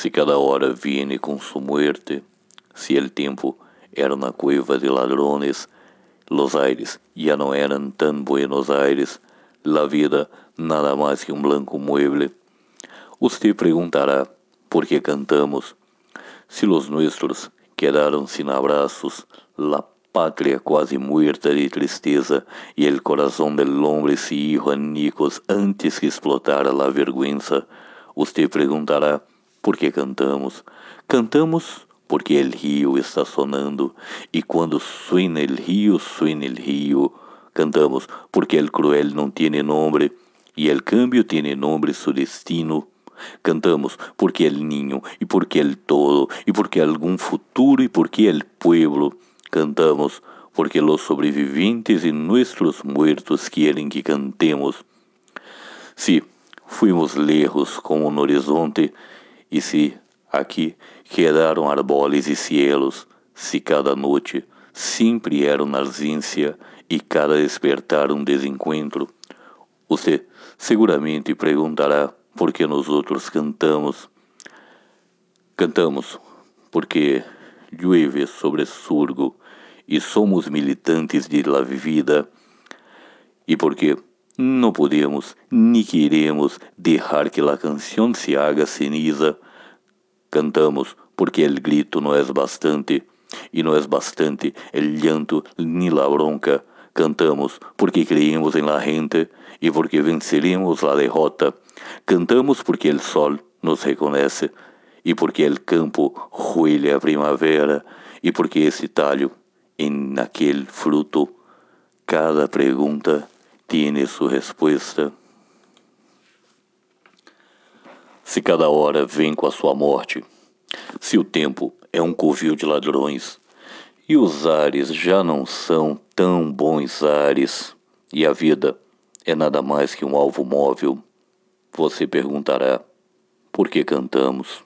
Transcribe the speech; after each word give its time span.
Si 0.00 0.10
cada 0.10 0.38
hora 0.38 0.68
viene 0.82 1.18
con 1.18 1.40
su 1.40 1.60
muerte, 1.60 2.22
si 2.74 2.96
el 2.96 3.12
tiempo 3.12 3.58
era 3.92 4.14
una 4.14 4.32
cueva 4.32 4.78
de 4.78 4.88
ladrones, 4.88 5.68
los 6.28 6.54
aires 6.54 7.02
ya 7.14 7.36
no 7.36 7.52
eran 7.52 7.92
tan 7.92 8.24
buenos 8.24 8.70
aires, 8.70 9.20
la 9.62 9.84
vida 9.84 10.30
nada 10.56 10.96
más 10.96 11.26
que 11.26 11.32
un 11.32 11.42
blanco 11.42 11.76
mueble. 11.76 12.30
Usted 13.18 13.54
preguntará 13.54 14.32
por 14.70 14.86
qué 14.86 15.02
cantamos, 15.02 15.76
si 16.48 16.64
los 16.64 16.88
nuestros 16.88 17.50
quedaron 17.76 18.26
sin 18.26 18.48
abrazos, 18.48 19.26
la 19.58 19.86
patria 20.12 20.60
quase 20.60 20.96
muerta 20.96 21.50
de 21.50 21.68
tristeza 21.68 22.46
y 22.74 22.86
el 22.86 23.02
corazón 23.02 23.54
del 23.54 23.84
hombre 23.84 24.16
se 24.16 24.34
hizo 24.34 24.70
añicos 24.70 25.42
antes 25.46 26.00
que 26.00 26.06
explotara 26.06 26.72
la 26.72 26.88
vergüenza. 26.88 27.66
Usted 28.14 28.48
preguntará 28.48 29.22
por 29.60 29.76
qué 29.76 29.92
cantamos. 29.92 30.64
Cantamos 31.06 31.86
porque 32.06 32.40
el 32.40 32.52
río 32.52 32.96
está 32.96 33.24
sonando 33.24 33.94
y 34.32 34.42
cuando 34.42 34.80
suena 34.80 35.40
el 35.40 35.56
río, 35.56 35.98
suena 35.98 36.46
el 36.46 36.56
río. 36.56 37.12
Cantamos 37.52 38.08
porque 38.30 38.58
el 38.58 38.72
cruel 38.72 39.14
no 39.14 39.30
tiene 39.30 39.62
nombre 39.62 40.12
y 40.56 40.68
el 40.68 40.82
cambio 40.82 41.26
tiene 41.26 41.56
nombre 41.56 41.94
su 41.94 42.12
destino. 42.12 42.88
Cantamos 43.42 43.98
porque 44.16 44.46
el 44.46 44.66
niño 44.66 45.02
y 45.18 45.26
porque 45.26 45.60
el 45.60 45.78
todo 45.78 46.28
y 46.46 46.52
porque 46.52 46.80
algún 46.80 47.18
futuro 47.18 47.82
y 47.82 47.88
porque 47.88 48.28
el 48.28 48.44
pueblo. 48.44 49.16
Cantamos 49.50 50.22
porque 50.54 50.80
los 50.80 51.00
sobrevivientes 51.02 52.04
y 52.04 52.12
nuestros 52.12 52.84
muertos 52.84 53.50
quieren 53.50 53.88
que 53.88 54.02
cantemos. 54.02 54.84
Sí, 55.96 56.22
fuimos 56.66 57.16
lejos 57.16 57.80
como 57.80 58.08
un 58.08 58.18
horizonte 58.18 58.92
y 59.50 59.60
sí, 59.60 59.96
aquí 60.30 60.76
quedaron 61.12 61.70
árboles 61.70 62.28
y 62.28 62.36
cielos, 62.36 63.08
si 63.34 63.60
cada 63.60 63.96
noche 63.96 64.46
siempre 64.72 65.46
era 65.46 65.62
una 65.62 65.78
ausência 65.78 66.56
y 66.88 67.00
cada 67.00 67.34
despertar 67.34 68.12
un 68.12 68.24
desencuentro. 68.24 69.08
Usted 69.88 70.26
seguramente 70.56 71.34
perguntará 71.34 72.14
por 72.36 72.52
que 72.52 72.66
nosotros 72.66 73.30
cantamos. 73.30 74.08
Cantamos 75.56 76.20
porque 76.70 77.24
llueve 77.72 78.26
sobre 78.26 78.66
surgo 78.66 79.36
e 79.86 80.00
somos 80.00 80.48
militantes 80.48 81.28
de 81.28 81.42
la 81.42 81.62
vida 81.62 82.28
e 83.46 83.56
porque 83.56 83.96
não 84.38 84.72
podemos 84.72 85.36
ni 85.50 85.84
queremos 85.84 86.58
deixar 86.76 87.30
que 87.30 87.42
la 87.42 87.56
canção 87.56 88.14
se 88.14 88.36
haga 88.36 88.66
ceniza. 88.66 89.38
Cantamos 90.30 90.96
porque 91.16 91.44
el 91.44 91.60
grito 91.60 92.00
no 92.00 92.16
es 92.16 92.30
bastante 92.30 93.06
e 93.52 93.62
no 93.62 93.76
es 93.76 93.86
bastante 93.86 94.54
el 94.72 95.00
llanto 95.00 95.44
ni 95.58 95.90
la 95.90 96.06
bronca. 96.06 96.64
Cantamos 96.92 97.60
porque 97.76 98.06
creemos 98.06 98.54
en 98.54 98.66
la 98.66 98.80
gente 98.80 99.30
e 99.60 99.70
porque 99.70 100.00
venceremos 100.02 100.82
la 100.82 100.94
derrota. 100.94 101.54
Cantamos 102.04 102.62
porque 102.64 102.88
el 102.88 103.00
sol 103.00 103.42
nos 103.62 103.84
reconhece 103.84 104.52
e 105.04 105.14
porque 105.14 105.44
el 105.44 105.64
campo 105.64 106.30
huele 106.54 106.92
a 106.92 107.00
primavera 107.00 107.84
e 108.22 108.32
porque 108.32 108.66
esse 108.66 108.88
talho 108.88 109.32
en 109.76 110.18
aquel 110.18 110.66
fruto 110.66 111.32
cada 112.06 112.48
pergunta 112.48 113.28
tiene 113.70 114.04
sua 114.04 114.32
resposta. 114.32 115.12
Se 118.24 118.42
cada 118.42 118.68
hora 118.68 119.06
vem 119.06 119.32
com 119.32 119.46
a 119.46 119.52
sua 119.52 119.76
morte, 119.76 120.24
se 121.00 121.16
o 121.16 121.22
tempo 121.22 121.72
é 121.92 122.02
um 122.02 122.12
covil 122.12 122.56
de 122.56 122.66
ladrões 122.66 123.38
e 124.08 124.16
os 124.16 124.44
ares 124.44 124.92
já 124.92 125.22
não 125.22 125.46
são 125.46 126.00
tão 126.16 126.50
bons 126.50 127.04
ares 127.04 127.76
e 128.12 128.26
a 128.26 128.32
vida 128.32 128.76
é 129.24 129.36
nada 129.36 129.62
mais 129.62 129.94
que 129.94 130.04
um 130.04 130.16
alvo 130.16 130.44
móvel, 130.44 130.98
você 131.72 132.08
perguntará 132.08 132.80
por 133.52 133.68
que 133.68 133.84
cantamos? 133.84 134.64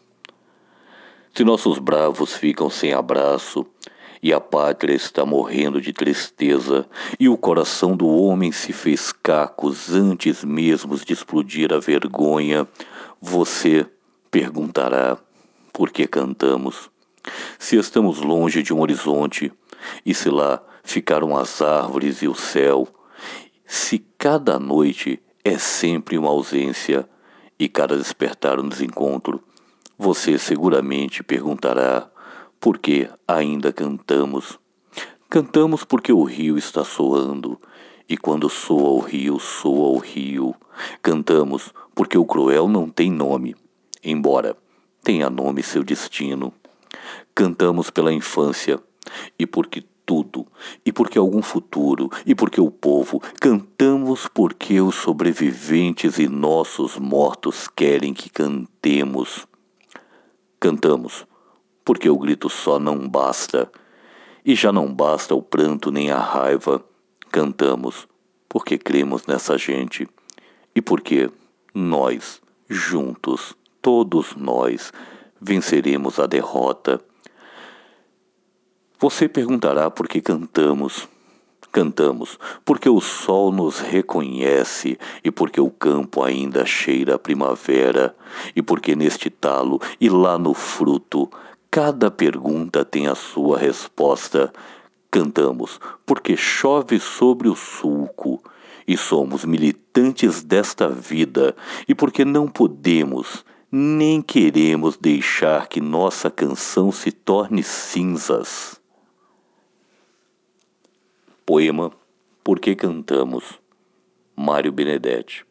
Se 1.35 1.45
nossos 1.45 1.79
bravos 1.79 2.33
ficam 2.33 2.71
sem 2.71 2.95
abraço 2.95 3.67
e 4.23 4.33
a 4.33 4.41
pátria 4.41 4.95
está 4.95 5.25
morrendo 5.25 5.81
de 5.81 5.93
tristeza 5.93 6.87
e 7.19 7.29
o 7.29 7.37
coração 7.37 7.97
do 7.97 8.07
homem 8.07 8.53
se 8.53 8.73
fez 8.73 9.13
cacos 9.13 9.93
antes 9.93 10.45
mesmo 10.45 10.97
de 10.97 11.13
explodir 11.13 11.73
a 11.73 11.79
vergonha, 11.79 12.67
você 13.21 13.87
perguntará 14.31 15.19
por 15.73 15.91
que 15.91 16.07
cantamos? 16.07 16.91
Se 17.59 17.77
estamos 17.77 18.21
longe 18.21 18.63
de 18.63 18.73
um 18.73 18.81
horizonte 18.81 19.53
e 20.05 20.15
se 20.15 20.29
lá 20.29 20.63
ficaram 20.83 21.37
as 21.37 21.63
árvores 21.63 22.23
e 22.23 22.29
o 22.29 22.35
céu, 22.35 22.87
se 23.67 23.99
cada 24.19 24.59
noite 24.59 25.21
é 25.43 25.59
sempre 25.59 26.19
uma 26.19 26.31
ausência 26.31 27.09
e 27.59 27.69
cada 27.69 27.97
despertar 27.97 28.59
um 28.61 28.69
desencontro, 28.69 29.43
você 29.99 30.39
seguramente 30.39 31.23
perguntará 31.23 32.11
por 32.65 32.79
que 32.79 33.11
ainda 33.29 33.75
cantamos. 33.75 34.59
Cantamos 35.29 35.85
porque 35.85 36.11
o 36.11 36.25
rio 36.25 36.57
está 36.57 36.83
soando, 36.83 37.61
e 38.09 38.17
quando 38.17 38.49
soa 38.49 38.89
o 38.89 39.01
rio, 39.01 39.39
soa 39.39 39.91
o 39.91 39.99
rio. 39.99 40.55
Cantamos 41.03 41.75
porque 41.95 42.17
o 42.17 42.25
cruel 42.25 42.67
não 42.67 42.89
tem 42.89 43.11
nome, 43.11 43.55
embora 44.03 44.57
tenha 45.03 45.29
nome 45.29 45.63
seu 45.63 45.85
destino. 45.85 46.55
Cantamos 47.35 47.91
pela 47.91 48.11
infância, 48.11 48.83
e 49.39 49.47
porque 49.47 49.85
tudo, 50.07 50.47
e 50.87 50.91
porque 50.91 51.19
algum 51.19 51.43
futuro, 51.43 52.09
e 52.25 52.35
porque 52.35 52.63
o 52.63 52.71
povo, 52.71 53.21
cantamos 53.43 54.27
porque 54.27 54.81
os 54.81 54.95
sobreviventes 54.95 56.19
e 56.19 56.27
nossos 56.27 56.97
mortos 56.97 57.69
querem 57.69 58.15
que 58.15 58.31
cantemos. 58.31 59.47
Cantamos, 60.59 61.27
porque 61.85 62.09
o 62.09 62.19
grito 62.19 62.49
só 62.49 62.79
não 62.79 63.09
basta, 63.09 63.71
e 64.45 64.55
já 64.55 64.73
não 64.73 64.93
basta 64.93 65.35
o 65.35 65.43
pranto 65.43 65.91
nem 65.91 66.11
a 66.11 66.19
raiva. 66.19 66.85
Cantamos, 67.31 68.07
porque 68.49 68.79
cremos 68.79 69.27
nessa 69.27 69.59
gente, 69.59 70.09
e 70.75 70.81
porque 70.81 71.31
nós, 71.75 72.41
juntos, 72.69 73.55
todos 73.83 74.35
nós, 74.37 74.93
venceremos 75.41 76.19
a 76.19 76.27
derrota. 76.27 77.01
Você 78.99 79.29
perguntará 79.29 79.91
por 79.91 80.09
que 80.09 80.21
cantamos. 80.21 81.09
Cantamos 81.71 82.39
porque 82.65 82.89
o 82.89 83.01
sol 83.01 83.51
nos 83.51 83.81
reconhece 83.81 84.97
e 85.25 85.31
porque 85.33 85.61
o 85.61 85.69
campo 85.69 86.23
ainda 86.23 86.65
cheira 86.65 87.17
a 87.17 87.19
primavera 87.19 88.15
e 88.55 88.63
porque 88.63 88.95
neste 88.95 89.29
talo 89.29 89.81
e 90.01 90.09
lá 90.09 90.39
no 90.39 90.55
fruto 90.55 91.29
cada 91.75 92.09
pergunta 92.09 92.85
tem 92.85 93.09
a 93.09 93.17
sua 93.17 93.59
resposta. 93.59 94.53
Cantamos 95.11 95.81
porque 96.07 96.37
chove 96.37 97.01
sobre 97.01 97.49
o 97.49 97.57
sulco 97.57 98.41
e 98.87 98.97
somos 98.97 99.45
militantes 99.45 100.45
desta 100.45 100.89
vida 100.89 101.57
e 101.89 101.93
porque 101.93 102.25
não 102.25 102.47
podemos 102.47 103.45
nem 103.73 104.23
queremos 104.23 104.97
deixar 104.97 105.67
que 105.67 105.81
nossa 105.81 106.31
canção 106.31 106.93
se 106.93 107.11
torne 107.11 107.65
cinzas. 107.65 108.81
Poema 111.45 111.91
Por 112.45 112.61
que 112.61 112.77
Cantamos, 112.77 113.59
Mário 114.37 114.71
Benedetti 114.71 115.45